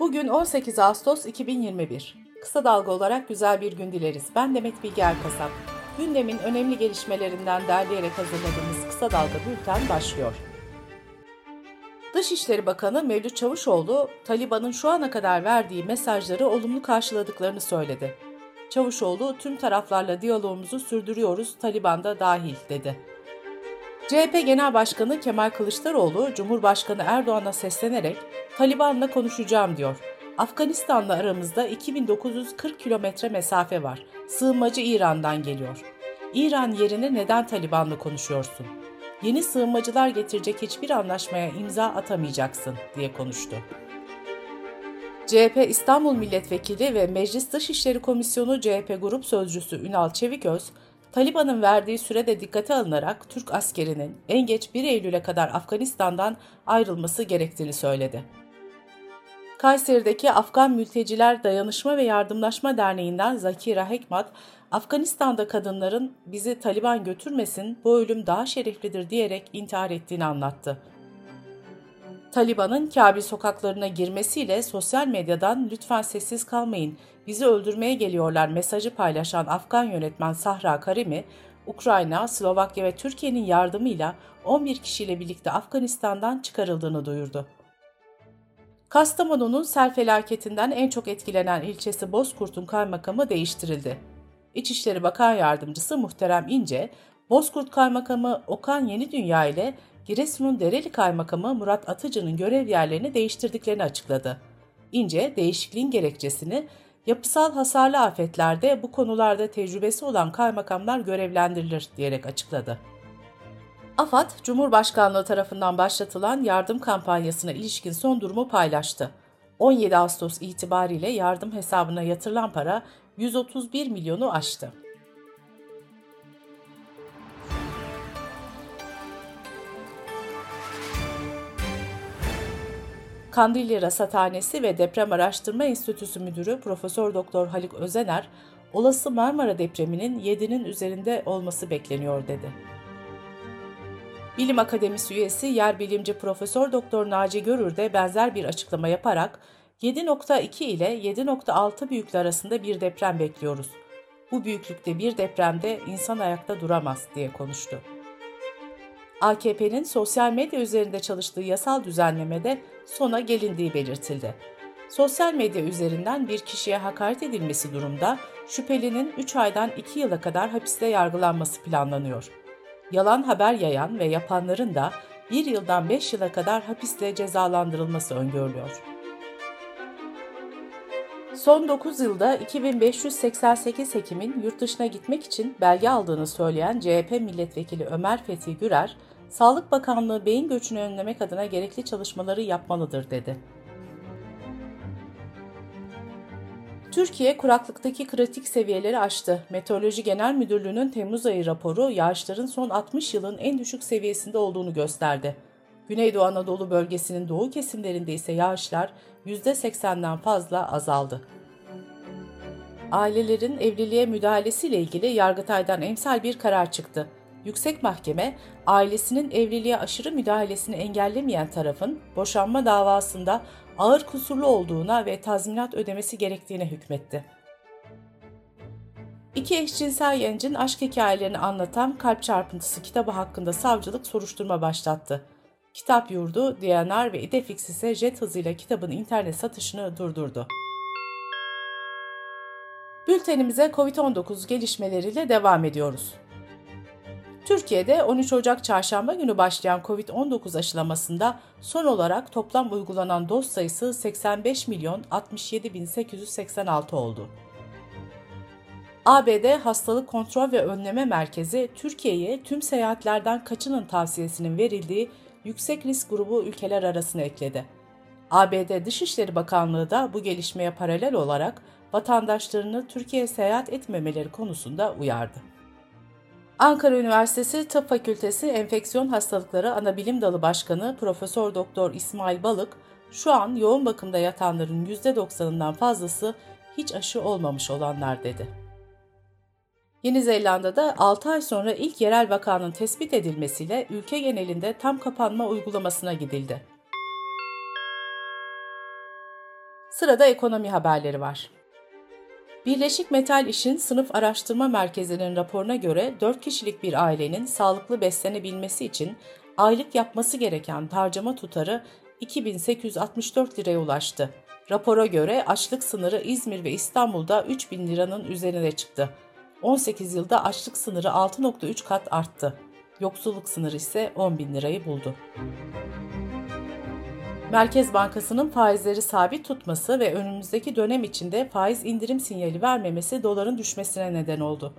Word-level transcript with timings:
Bugün 0.00 0.28
18 0.28 0.78
Ağustos 0.78 1.26
2021. 1.26 2.14
Kısa 2.42 2.64
dalga 2.64 2.92
olarak 2.92 3.28
güzel 3.28 3.60
bir 3.60 3.72
gün 3.72 3.92
dileriz. 3.92 4.26
Ben 4.36 4.54
Demet 4.54 4.82
Bilge 4.82 5.02
Erkasap. 5.02 5.50
Gündemin 5.98 6.38
önemli 6.38 6.78
gelişmelerinden 6.78 7.62
derleyerek 7.68 8.12
hazırladığımız 8.12 8.86
Kısa 8.86 9.10
Dalga 9.10 9.34
Bülten 9.50 9.88
başlıyor. 9.88 10.34
Dışişleri 12.14 12.66
Bakanı 12.66 13.04
Mevlüt 13.04 13.36
Çavuşoğlu, 13.36 14.08
Taliban'ın 14.24 14.70
şu 14.70 14.88
ana 14.88 15.10
kadar 15.10 15.44
verdiği 15.44 15.84
mesajları 15.84 16.48
olumlu 16.48 16.82
karşıladıklarını 16.82 17.60
söyledi. 17.60 18.14
Çavuşoğlu, 18.70 19.36
tüm 19.38 19.56
taraflarla 19.56 20.20
diyalogumuzu 20.20 20.80
sürdürüyoruz, 20.80 21.54
Taliban 21.60 22.04
da 22.04 22.18
dahil, 22.18 22.56
dedi. 22.68 22.96
CHP 24.08 24.32
Genel 24.46 24.74
Başkanı 24.74 25.20
Kemal 25.20 25.50
Kılıçdaroğlu, 25.50 26.34
Cumhurbaşkanı 26.34 27.02
Erdoğan'a 27.06 27.52
seslenerek 27.52 28.16
Taliban'la 28.58 29.10
konuşacağım 29.10 29.76
diyor. 29.76 29.96
Afganistan'la 30.38 31.14
aramızda 31.14 31.66
2940 31.66 32.80
kilometre 32.80 33.28
mesafe 33.28 33.82
var. 33.82 34.02
Sığınmacı 34.28 34.80
İran'dan 34.80 35.42
geliyor. 35.42 35.82
İran 36.34 36.72
yerine 36.72 37.14
neden 37.14 37.46
Taliban'la 37.46 37.98
konuşuyorsun? 37.98 38.66
Yeni 39.22 39.42
sığınmacılar 39.42 40.08
getirecek 40.08 40.62
hiçbir 40.62 40.90
anlaşmaya 40.90 41.48
imza 41.48 41.84
atamayacaksın 41.84 42.74
diye 42.96 43.12
konuştu. 43.12 43.56
CHP 45.26 45.66
İstanbul 45.68 46.14
Milletvekili 46.14 46.94
ve 46.94 47.06
Meclis 47.06 47.52
Dışişleri 47.52 47.98
Komisyonu 47.98 48.60
CHP 48.60 48.98
Grup 49.00 49.24
Sözcüsü 49.24 49.86
Ünal 49.86 50.12
Çeviköz, 50.12 50.70
Taliban'ın 51.12 51.62
verdiği 51.62 51.98
sürede 51.98 52.40
dikkate 52.40 52.74
alınarak 52.74 53.30
Türk 53.30 53.54
askerinin 53.54 54.16
en 54.28 54.46
geç 54.46 54.74
1 54.74 54.84
Eylül'e 54.84 55.22
kadar 55.22 55.48
Afganistan'dan 55.48 56.36
ayrılması 56.66 57.22
gerektiğini 57.22 57.72
söyledi. 57.72 58.24
Kayseri'deki 59.58 60.32
Afgan 60.32 60.70
Mülteciler 60.70 61.44
Dayanışma 61.44 61.96
ve 61.96 62.02
Yardımlaşma 62.02 62.76
Derneği'nden 62.76 63.36
Zakira 63.36 63.90
Hekmat, 63.90 64.30
Afganistan'da 64.70 65.48
kadınların 65.48 66.12
bizi 66.26 66.60
Taliban 66.60 67.04
götürmesin, 67.04 67.78
bu 67.84 67.98
ölüm 67.98 68.26
daha 68.26 68.46
şereflidir 68.46 69.10
diyerek 69.10 69.50
intihar 69.52 69.90
ettiğini 69.90 70.24
anlattı. 70.24 70.78
Taliban'ın 72.32 72.86
Kabil 72.86 73.20
sokaklarına 73.20 73.88
girmesiyle 73.88 74.62
sosyal 74.62 75.06
medyadan 75.06 75.68
lütfen 75.72 76.02
sessiz 76.02 76.44
kalmayın, 76.44 76.98
bizi 77.26 77.46
öldürmeye 77.46 77.94
geliyorlar 77.94 78.48
mesajı 78.48 78.94
paylaşan 78.94 79.46
Afgan 79.46 79.84
yönetmen 79.84 80.32
Sahra 80.32 80.80
Karimi, 80.80 81.24
Ukrayna, 81.66 82.28
Slovakya 82.28 82.84
ve 82.84 82.96
Türkiye'nin 82.96 83.44
yardımıyla 83.44 84.14
11 84.44 84.76
kişiyle 84.76 85.20
birlikte 85.20 85.50
Afganistan'dan 85.50 86.38
çıkarıldığını 86.38 87.04
duyurdu. 87.04 87.46
Kastamonu'nun 88.88 89.62
sel 89.62 89.94
felaketinden 89.94 90.70
en 90.70 90.88
çok 90.88 91.08
etkilenen 91.08 91.62
ilçesi 91.62 92.12
Bozkurt'un 92.12 92.66
kaymakamı 92.66 93.28
değiştirildi. 93.28 93.98
İçişleri 94.54 95.02
Bakan 95.02 95.34
Yardımcısı 95.34 95.98
Muhterem 95.98 96.46
İnce, 96.48 96.90
Bozkurt 97.30 97.70
Kaymakamı 97.70 98.42
Okan 98.46 98.86
Yeni 98.86 99.12
Dünya 99.12 99.46
ile 99.46 99.74
Giresun'un 100.06 100.60
Dereli 100.60 100.92
Kaymakamı 100.92 101.54
Murat 101.54 101.88
Atıcı'nın 101.88 102.36
görev 102.36 102.68
yerlerini 102.68 103.14
değiştirdiklerini 103.14 103.82
açıkladı. 103.82 104.40
İnce, 104.92 105.32
değişikliğin 105.36 105.90
gerekçesini 105.90 106.68
yapısal 107.06 107.52
hasarlı 107.52 107.98
afetlerde 107.98 108.82
bu 108.82 108.92
konularda 108.92 109.50
tecrübesi 109.50 110.04
olan 110.04 110.32
kaymakamlar 110.32 111.00
görevlendirilir 111.00 111.88
diyerek 111.96 112.26
açıkladı. 112.26 112.78
AFAD, 113.98 114.30
Cumhurbaşkanlığı 114.42 115.24
tarafından 115.24 115.78
başlatılan 115.78 116.42
yardım 116.42 116.78
kampanyasına 116.78 117.52
ilişkin 117.52 117.92
son 117.92 118.20
durumu 118.20 118.48
paylaştı. 118.48 119.10
17 119.58 119.96
Ağustos 119.96 120.42
itibariyle 120.42 121.08
yardım 121.08 121.52
hesabına 121.52 122.02
yatırılan 122.02 122.52
para 122.52 122.82
131 123.16 123.90
milyonu 123.90 124.32
aştı. 124.32 124.72
Kandilli 133.30 133.82
Rasathanesi 133.82 134.62
ve 134.62 134.78
Deprem 134.78 135.12
Araştırma 135.12 135.64
Enstitüsü 135.64 136.20
Müdürü 136.20 136.60
Profesör 136.60 137.14
Doktor 137.14 137.46
Haluk 137.46 137.74
Özener, 137.74 138.28
olası 138.72 139.10
Marmara 139.10 139.58
depreminin 139.58 140.18
7'nin 140.18 140.64
üzerinde 140.64 141.22
olması 141.26 141.70
bekleniyor 141.70 142.28
dedi. 142.28 142.77
Bilim 144.38 144.58
Akademisi 144.58 145.14
üyesi 145.14 145.46
yer 145.46 145.78
bilimci 145.78 146.12
Profesör 146.12 146.72
Doktor 146.72 147.10
Naci 147.10 147.44
Görür 147.44 147.76
de 147.76 147.92
benzer 147.92 148.34
bir 148.34 148.44
açıklama 148.44 148.88
yaparak 148.88 149.40
7.2 149.82 150.64
ile 150.64 150.98
7.6 150.98 151.90
büyüklüğü 151.90 152.18
arasında 152.18 152.62
bir 152.62 152.80
deprem 152.80 153.18
bekliyoruz. 153.18 153.70
Bu 154.32 154.44
büyüklükte 154.44 154.98
bir 154.98 155.16
depremde 155.16 155.80
insan 155.86 156.18
ayakta 156.18 156.60
duramaz 156.60 157.08
diye 157.14 157.32
konuştu. 157.32 157.80
AKP'nin 159.20 159.82
sosyal 159.82 160.32
medya 160.32 160.60
üzerinde 160.60 161.00
çalıştığı 161.00 161.40
yasal 161.40 161.84
düzenlemede 161.84 162.58
sona 162.86 163.20
gelindiği 163.20 163.74
belirtildi. 163.74 164.34
Sosyal 164.90 165.34
medya 165.34 165.62
üzerinden 165.62 166.28
bir 166.28 166.38
kişiye 166.38 166.78
hakaret 166.78 167.22
edilmesi 167.22 167.72
durumda 167.72 168.18
şüphelinin 168.48 169.12
3 169.18 169.36
aydan 169.36 169.70
2 169.76 170.00
yıla 170.00 170.20
kadar 170.20 170.50
hapiste 170.50 170.86
yargılanması 170.86 171.62
planlanıyor. 171.62 172.30
Yalan 172.92 173.22
haber 173.22 173.54
yayan 173.54 173.98
ve 173.98 174.04
yapanların 174.04 174.74
da 174.74 174.90
1 175.30 175.46
yıldan 175.46 175.88
5 175.88 176.12
yıla 176.12 176.32
kadar 176.32 176.62
hapisle 176.62 177.14
cezalandırılması 177.14 178.14
öngörülüyor. 178.14 178.82
Son 181.34 181.68
9 181.68 182.00
yılda 182.00 182.36
2588 182.36 183.94
hekimin 183.94 184.42
yurt 184.42 184.60
dışına 184.60 184.86
gitmek 184.86 185.24
için 185.24 185.56
belge 185.60 185.88
aldığını 185.88 186.26
söyleyen 186.26 186.80
CHP 186.80 187.10
milletvekili 187.10 187.84
Ömer 187.84 188.22
Fethi 188.24 188.56
Gürer, 188.56 188.96
Sağlık 189.28 189.72
Bakanlığı 189.72 190.26
beyin 190.26 190.48
göçünü 190.48 190.80
önlemek 190.80 191.22
adına 191.22 191.46
gerekli 191.46 191.84
çalışmaları 191.84 192.40
yapmalıdır 192.40 193.10
dedi. 193.10 193.36
Türkiye 196.92 197.36
kuraklıktaki 197.36 198.06
kritik 198.06 198.48
seviyeleri 198.48 198.98
aştı. 198.98 199.42
Meteoroloji 199.50 200.02
Genel 200.02 200.34
Müdürlüğü'nün 200.34 200.88
Temmuz 200.88 201.26
ayı 201.26 201.46
raporu 201.46 201.90
yağışların 201.90 202.46
son 202.46 202.70
60 202.70 203.14
yılın 203.14 203.38
en 203.38 203.58
düşük 203.58 203.84
seviyesinde 203.84 204.38
olduğunu 204.38 204.74
gösterdi. 204.74 205.36
Güneydoğu 205.88 206.22
Anadolu 206.22 206.70
bölgesinin 206.70 207.28
doğu 207.28 207.50
kesimlerinde 207.50 208.12
ise 208.12 208.32
yağışlar 208.32 208.92
%80'den 209.26 210.16
fazla 210.16 210.72
azaldı. 210.72 211.20
Ailelerin 212.92 213.58
evliliğe 213.58 214.06
müdahalesiyle 214.06 214.80
ilgili 214.80 215.06
Yargıtay'dan 215.06 215.82
emsal 215.82 216.22
bir 216.22 216.38
karar 216.38 216.72
çıktı. 216.72 217.08
Yüksek 217.48 217.82
Mahkeme, 217.82 218.38
ailesinin 218.66 219.30
evliliğe 219.30 219.78
aşırı 219.78 220.12
müdahalesini 220.12 220.76
engellemeyen 220.76 221.50
tarafın 221.50 222.00
boşanma 222.16 222.66
davasında 222.66 223.42
ağır 223.78 224.06
kusurlu 224.06 224.46
olduğuna 224.46 225.06
ve 225.06 225.20
tazminat 225.20 225.74
ödemesi 225.74 226.18
gerektiğine 226.18 226.70
hükmetti. 226.70 227.24
İki 229.34 229.58
eşcinsel 229.58 230.18
gencin 230.18 230.54
aşk 230.54 230.80
hikayelerini 230.80 231.38
anlatan 231.38 231.98
Kalp 231.98 232.22
Çarpıntısı 232.22 232.82
kitabı 232.82 233.10
hakkında 233.10 233.52
savcılık 233.52 234.06
soruşturma 234.06 234.62
başlattı. 234.62 235.24
Kitap 235.74 236.10
Yurdu, 236.10 236.56
DNR 236.60 237.12
ve 237.12 237.22
İdefix 237.22 237.68
ise 237.68 237.94
jet 237.94 238.22
hızıyla 238.22 238.54
kitabın 238.54 238.90
internet 238.90 239.36
satışını 239.36 239.96
durdurdu. 239.96 240.46
Bültenimize 243.08 243.64
COVID-19 243.64 244.48
gelişmeleriyle 244.48 245.28
devam 245.28 245.64
ediyoruz. 245.64 246.14
Türkiye'de 247.48 248.02
13 248.02 248.32
Ocak 248.32 248.64
çarşamba 248.64 249.14
günü 249.14 249.38
başlayan 249.38 249.80
COVID-19 249.80 250.58
aşılamasında 250.58 251.40
son 251.60 251.84
olarak 251.84 252.32
toplam 252.32 252.72
uygulanan 252.72 253.28
doz 253.28 253.46
sayısı 253.46 253.94
85 253.94 254.68
milyon 254.68 255.04
67 255.10 255.74
bin 255.74 255.84
886 255.84 256.96
oldu. 256.96 257.28
ABD 259.04 259.58
Hastalık 259.64 260.08
Kontrol 260.08 260.52
ve 260.52 260.64
Önleme 260.64 261.04
Merkezi 261.04 261.70
Türkiye'ye 261.74 262.42
tüm 262.42 262.62
seyahatlerden 262.62 263.44
kaçının 263.44 263.86
tavsiyesinin 263.86 264.58
verildiği 264.58 265.10
yüksek 265.44 265.86
risk 265.86 266.10
grubu 266.10 266.42
ülkeler 266.42 266.82
arasına 266.82 267.22
ekledi. 267.22 267.64
ABD 268.30 268.86
Dışişleri 268.86 269.34
Bakanlığı 269.34 269.90
da 269.90 270.10
bu 270.12 270.22
gelişmeye 270.22 270.70
paralel 270.70 271.14
olarak 271.14 271.62
vatandaşlarını 271.92 272.86
Türkiye'ye 272.88 273.26
seyahat 273.26 273.72
etmemeleri 273.72 274.30
konusunda 274.30 274.94
uyardı. 275.00 275.57
Ankara 276.58 276.98
Üniversitesi 276.98 277.68
Tıp 277.68 277.88
Fakültesi 277.88 278.46
Enfeksiyon 278.46 279.08
Hastalıkları 279.08 279.72
Anabilim 279.72 280.20
Dalı 280.20 280.42
Başkanı 280.42 280.96
Profesör 281.00 281.54
Doktor 281.54 281.94
İsmail 281.94 282.42
Balık, 282.42 282.76
şu 283.10 283.32
an 283.32 283.56
yoğun 283.56 283.86
bakımda 283.86 284.18
yatanların 284.18 284.86
%90'ından 284.86 285.74
fazlası 285.74 286.34
hiç 286.78 286.94
aşı 286.94 287.22
olmamış 287.22 287.70
olanlar 287.70 288.24
dedi. 288.24 288.48
Yeni 290.02 290.22
Zelanda'da 290.22 290.94
6 290.98 291.30
ay 291.30 291.42
sonra 291.42 291.72
ilk 291.72 292.00
yerel 292.00 292.30
vakanın 292.30 292.70
tespit 292.70 293.14
edilmesiyle 293.14 293.86
ülke 293.90 294.18
genelinde 294.18 294.72
tam 294.72 294.98
kapanma 294.98 295.46
uygulamasına 295.46 296.12
gidildi. 296.12 296.62
Sırada 299.90 300.26
ekonomi 300.26 300.70
haberleri 300.70 301.20
var. 301.20 301.57
Birleşik 302.68 303.10
Metal 303.10 303.46
İş'in 303.46 303.76
Sınıf 303.76 304.14
Araştırma 304.14 304.68
Merkezi'nin 304.68 305.36
raporuna 305.36 305.76
göre 305.76 306.14
4 306.20 306.40
kişilik 306.40 306.82
bir 306.82 307.04
ailenin 307.04 307.46
sağlıklı 307.46 308.00
beslenebilmesi 308.00 308.84
için 308.84 309.16
aylık 309.56 309.94
yapması 309.94 310.36
gereken 310.36 310.88
harcama 310.92 311.34
tutarı 311.34 311.84
2864 312.20 313.58
liraya 313.58 313.78
ulaştı. 313.78 314.30
Rapora 314.70 315.06
göre 315.06 315.44
açlık 315.46 315.84
sınırı 315.84 316.20
İzmir 316.20 316.64
ve 316.64 316.70
İstanbul'da 316.70 317.44
3000 317.44 317.86
liranın 317.86 318.24
üzerine 318.24 318.72
çıktı. 318.72 319.10
18 319.62 320.14
yılda 320.14 320.44
açlık 320.44 320.76
sınırı 320.76 321.08
6.3 321.08 321.84
kat 321.84 322.08
arttı. 322.10 322.58
Yoksulluk 323.00 323.48
sınırı 323.48 323.76
ise 323.76 324.12
10 324.16 324.38
bin 324.38 324.54
lirayı 324.54 324.84
buldu. 324.84 325.14
Merkez 327.52 327.94
Bankası'nın 327.94 328.48
faizleri 328.48 329.02
sabit 329.02 329.44
tutması 329.44 330.00
ve 330.00 330.14
önümüzdeki 330.14 330.76
dönem 330.76 331.04
içinde 331.04 331.48
faiz 331.48 331.84
indirim 331.84 332.20
sinyali 332.20 332.62
vermemesi 332.62 333.22
doların 333.22 333.58
düşmesine 333.58 334.14
neden 334.14 334.40
oldu. 334.40 334.72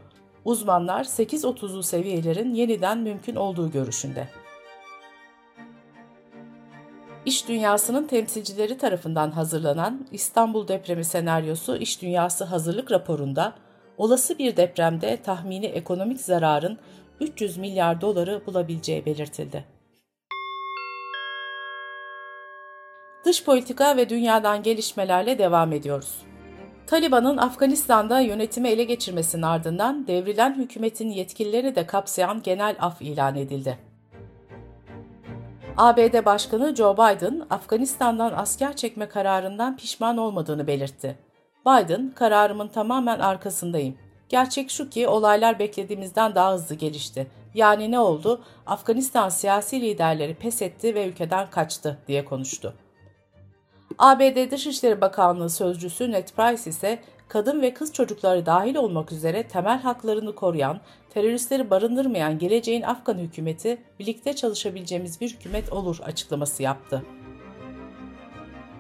Uzmanlar 0.46 1.04
8.30'lu 1.04 1.84
seviyelerin 1.84 2.54
yeniden 2.54 2.98
mümkün 2.98 3.36
olduğu 3.36 3.72
görüşünde. 3.72 4.28
İş 7.26 7.48
dünyasının 7.48 8.08
temsilcileri 8.08 8.78
tarafından 8.78 9.32
hazırlanan 9.32 10.08
İstanbul 10.12 10.68
depremi 10.68 11.06
senaryosu 11.06 11.78
İş 11.78 12.02
Dünyası 12.02 12.44
hazırlık 12.44 12.92
raporunda 12.92 13.54
olası 13.98 14.38
bir 14.38 14.58
depremde 14.58 15.18
tahmini 15.18 15.66
ekonomik 15.66 16.22
zararın 16.22 16.78
300 17.20 17.58
milyar 17.58 18.02
doları 18.02 18.42
bulabileceği 18.46 19.06
belirtildi. 19.06 19.79
Dış 23.26 23.44
politika 23.44 23.98
ve 23.98 24.10
dünyadan 24.10 24.64
gelişmelerle 24.64 25.38
devam 25.38 25.74
ediyoruz. 25.74 26.22
Taliban'ın 26.88 27.38
Afganistan'da 27.38 28.20
yönetimi 28.20 28.70
ele 28.70 28.84
geçirmesinin 28.84 29.42
ardından 29.42 30.08
devrilen 30.08 30.56
hükümetin 30.56 31.10
yetkilileri 31.10 31.76
de 31.76 31.86
kapsayan 31.86 32.42
genel 32.44 32.76
af 32.80 33.02
ilan 33.02 33.36
edildi. 33.36 33.78
ABD 35.78 36.26
Başkanı 36.26 36.76
Joe 36.76 36.94
Biden, 36.94 37.46
Afganistan'dan 37.50 38.34
asker 38.36 38.76
çekme 38.76 39.10
kararından 39.10 39.78
pişman 39.78 40.18
olmadığını 40.18 40.68
belirtti. 40.68 41.16
Biden, 41.66 42.12
kararımın 42.16 42.68
tamamen 42.68 43.20
arkasındayım. 43.20 43.98
Gerçek 44.30 44.72
şu 44.72 44.90
ki 44.90 45.08
olaylar 45.08 45.60
beklediğimizden 45.60 46.36
daha 46.36 46.54
hızlı 46.54 46.76
gelişti. 46.76 47.28
Yani 47.54 47.92
ne 47.92 48.00
oldu? 48.00 48.42
Afganistan 48.66 49.30
siyasi 49.30 49.82
liderleri 49.82 50.36
pes 50.36 50.62
etti 50.62 50.96
ve 50.96 51.08
ülkeden 51.08 51.50
kaçtı 51.50 51.98
diye 52.08 52.26
konuştu. 52.26 52.74
ABD 54.00 54.52
Dışişleri 54.52 55.02
Bakanlığı 55.02 55.50
sözcüsü 55.50 56.12
Ned 56.12 56.28
Price 56.28 56.70
ise 56.70 57.00
kadın 57.28 57.62
ve 57.62 57.74
kız 57.74 57.94
çocukları 57.94 58.46
dahil 58.46 58.76
olmak 58.76 59.12
üzere 59.12 59.48
temel 59.48 59.80
haklarını 59.80 60.36
koruyan, 60.36 60.80
teröristleri 61.10 61.70
barındırmayan 61.70 62.40
geleceğin 62.40 62.82
Afgan 62.82 63.18
hükümeti 63.18 63.78
birlikte 64.00 64.36
çalışabileceğimiz 64.36 65.22
bir 65.22 65.30
hükümet 65.34 65.74
olur 65.74 66.00
açıklaması 66.04 66.64
yaptı. 66.64 67.04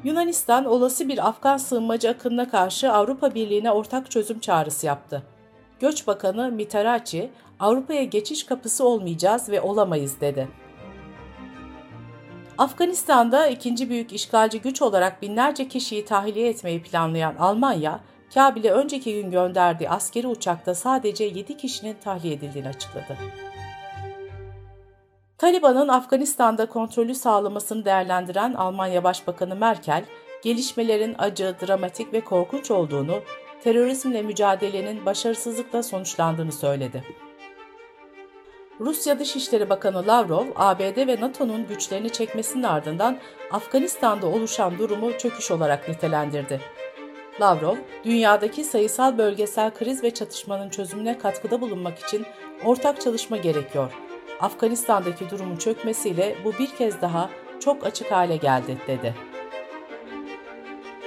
Yunanistan 0.04 0.66
olası 0.66 1.08
bir 1.08 1.28
Afgan 1.28 1.58
sığınmacı 1.58 2.10
akınına 2.10 2.50
karşı 2.50 2.92
Avrupa 2.92 3.36
Birliği'ne 3.36 3.72
ortak 3.72 4.12
çözüm 4.12 4.40
çağrısı 4.40 4.86
yaptı. 4.86 5.24
Göç 5.80 6.08
Bakanı 6.08 6.52
Mitarachi, 6.52 7.32
Avrupa'ya 7.60 8.04
geçiş 8.04 8.44
kapısı 8.44 8.88
olmayacağız 8.88 9.50
ve 9.50 9.62
olamayız 9.62 10.22
dedi. 10.22 10.48
Afganistan'da 12.60 13.48
ikinci 13.48 13.90
büyük 13.90 14.14
işgalci 14.14 14.62
güç 14.62 14.82
olarak 14.82 15.22
binlerce 15.22 15.68
kişiyi 15.68 16.06
tahliye 16.06 16.50
etmeyi 16.50 16.82
planlayan 16.82 17.36
Almanya, 17.36 18.00
Kabil'e 18.34 18.72
önceki 18.72 19.14
gün 19.14 19.32
gönderdiği 19.32 19.90
askeri 19.90 20.28
uçakta 20.28 20.76
sadece 20.76 21.24
7 21.24 21.58
kişinin 21.58 21.94
tahliye 22.04 22.34
edildiğini 22.34 22.68
açıkladı. 22.68 23.18
Taliban'ın 25.38 25.88
Afganistan'da 25.88 26.66
kontrolü 26.66 27.16
sağlamasını 27.16 27.86
değerlendiren 27.86 28.54
Almanya 28.54 29.04
Başbakanı 29.04 29.56
Merkel, 29.56 30.06
gelişmelerin 30.44 31.16
acı, 31.18 31.56
dramatik 31.62 32.14
ve 32.14 32.22
korkunç 32.22 32.72
olduğunu, 32.72 33.22
terörizmle 33.64 34.22
mücadelenin 34.22 35.06
başarısızlıkla 35.06 35.84
sonuçlandığını 35.84 36.52
söyledi. 36.52 37.29
Rusya 38.80 39.20
Dışişleri 39.20 39.70
Bakanı 39.70 40.08
Lavrov, 40.08 40.46
ABD 40.56 41.08
ve 41.08 41.22
NATO'nun 41.22 41.68
güçlerini 41.68 42.10
çekmesinin 42.10 42.64
ardından 42.64 43.18
Afganistan'da 43.52 44.28
oluşan 44.28 44.78
durumu 44.78 45.18
çöküş 45.18 45.52
olarak 45.52 45.90
nitelendirdi. 45.90 46.62
Lavrov, 47.42 47.76
dünyadaki 48.04 48.64
sayısal 48.64 49.18
bölgesel 49.18 49.74
kriz 49.74 50.04
ve 50.04 50.12
çatışmanın 50.12 50.70
çözümüne 50.70 51.18
katkıda 51.18 51.62
bulunmak 51.62 52.00
için 52.00 52.26
ortak 52.66 53.02
çalışma 53.02 53.38
gerekiyor. 53.38 53.92
Afganistan'daki 54.40 55.30
durumun 55.30 55.58
çökmesiyle 55.58 56.36
bu 56.46 56.54
bir 56.54 56.76
kez 56.76 57.02
daha 57.02 57.30
çok 57.60 57.86
açık 57.86 58.12
hale 58.12 58.38
geldi, 58.38 58.78
dedi. 58.88 59.16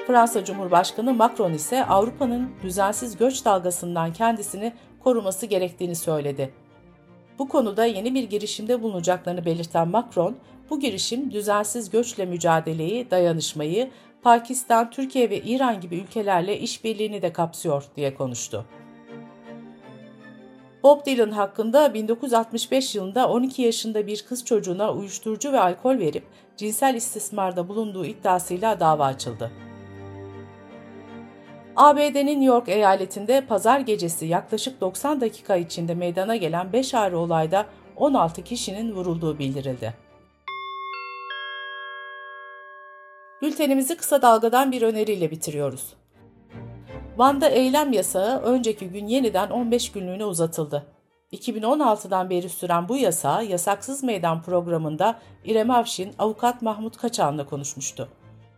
Fransa 0.07 0.45
Cumhurbaşkanı 0.45 1.15
Macron 1.15 1.53
ise 1.53 1.85
Avrupa'nın 1.85 2.51
düzensiz 2.63 3.17
göç 3.17 3.45
dalgasından 3.45 4.13
kendisini 4.13 4.73
koruması 5.05 5.47
gerektiğini 5.47 5.97
söyledi. 5.97 6.62
Bu 7.39 7.49
konuda 7.49 7.85
yeni 7.85 8.15
bir 8.15 8.25
girişimde 8.25 8.83
bulunacaklarını 8.83 9.45
belirten 9.45 9.89
Macron, 9.89 10.37
bu 10.71 10.81
girişim 10.81 11.31
düzensiz 11.31 11.91
göçle 11.91 12.27
mücadeleyi, 12.27 13.11
dayanışmayı, 13.11 13.91
Pakistan, 14.23 14.91
Türkiye 14.91 15.31
ve 15.31 15.41
İran 15.41 15.81
gibi 15.81 15.97
ülkelerle 15.97 16.59
işbirliğini 16.59 17.23
de 17.23 17.33
kapsıyor 17.33 17.85
diye 17.97 18.15
konuştu. 18.15 18.67
Bob 20.83 21.07
Dylan 21.07 21.31
hakkında 21.31 21.95
1965 21.95 22.95
yılında 22.95 23.29
12 23.29 23.63
yaşında 23.63 24.07
bir 24.07 24.25
kız 24.29 24.45
çocuğuna 24.45 24.93
uyuşturucu 24.93 25.53
ve 25.53 25.61
alkol 25.61 25.99
verip 25.99 26.25
cinsel 26.57 26.95
istismarda 26.95 27.69
bulunduğu 27.69 28.05
iddiasıyla 28.05 28.81
dava 28.81 29.05
açıldı. 29.05 29.51
ABD'nin 31.77 32.27
New 32.27 32.45
York 32.45 32.69
eyaletinde 32.69 33.41
pazar 33.41 33.81
gecesi 33.81 34.27
yaklaşık 34.27 34.81
90 34.81 35.21
dakika 35.21 35.57
içinde 35.57 35.95
meydana 35.95 36.37
gelen 36.37 36.73
5 36.73 36.95
ayrı 36.95 37.19
olayda 37.19 37.67
16 37.97 38.45
kişinin 38.45 38.93
vurulduğu 38.93 39.39
bildirildi. 39.39 39.95
Bültenimizi 43.43 43.97
kısa 43.97 44.23
dalgadan 44.23 44.73
bir 44.73 44.83
öneriyle 44.83 45.31
bitiriyoruz. 45.31 45.95
Van'da 47.17 47.49
eylem 47.49 47.93
yasağı 47.93 48.43
önceki 48.43 48.89
gün 48.89 49.07
yeniden 49.07 49.51
15 49.51 49.93
günlüğüne 49.93 50.25
uzatıldı. 50.25 50.87
2016'dan 51.33 52.31
beri 52.31 52.49
süren 52.49 52.89
bu 52.89 52.97
yasa 52.97 53.43
Yasaksız 53.43 54.03
Meydan 54.03 54.43
programında 54.43 55.19
İrem 55.45 55.71
Avşin, 55.71 56.15
avukat 56.19 56.63
Mahmut 56.63 56.97
Kaçan'la 56.97 57.47
konuşmuştu. 57.47 58.09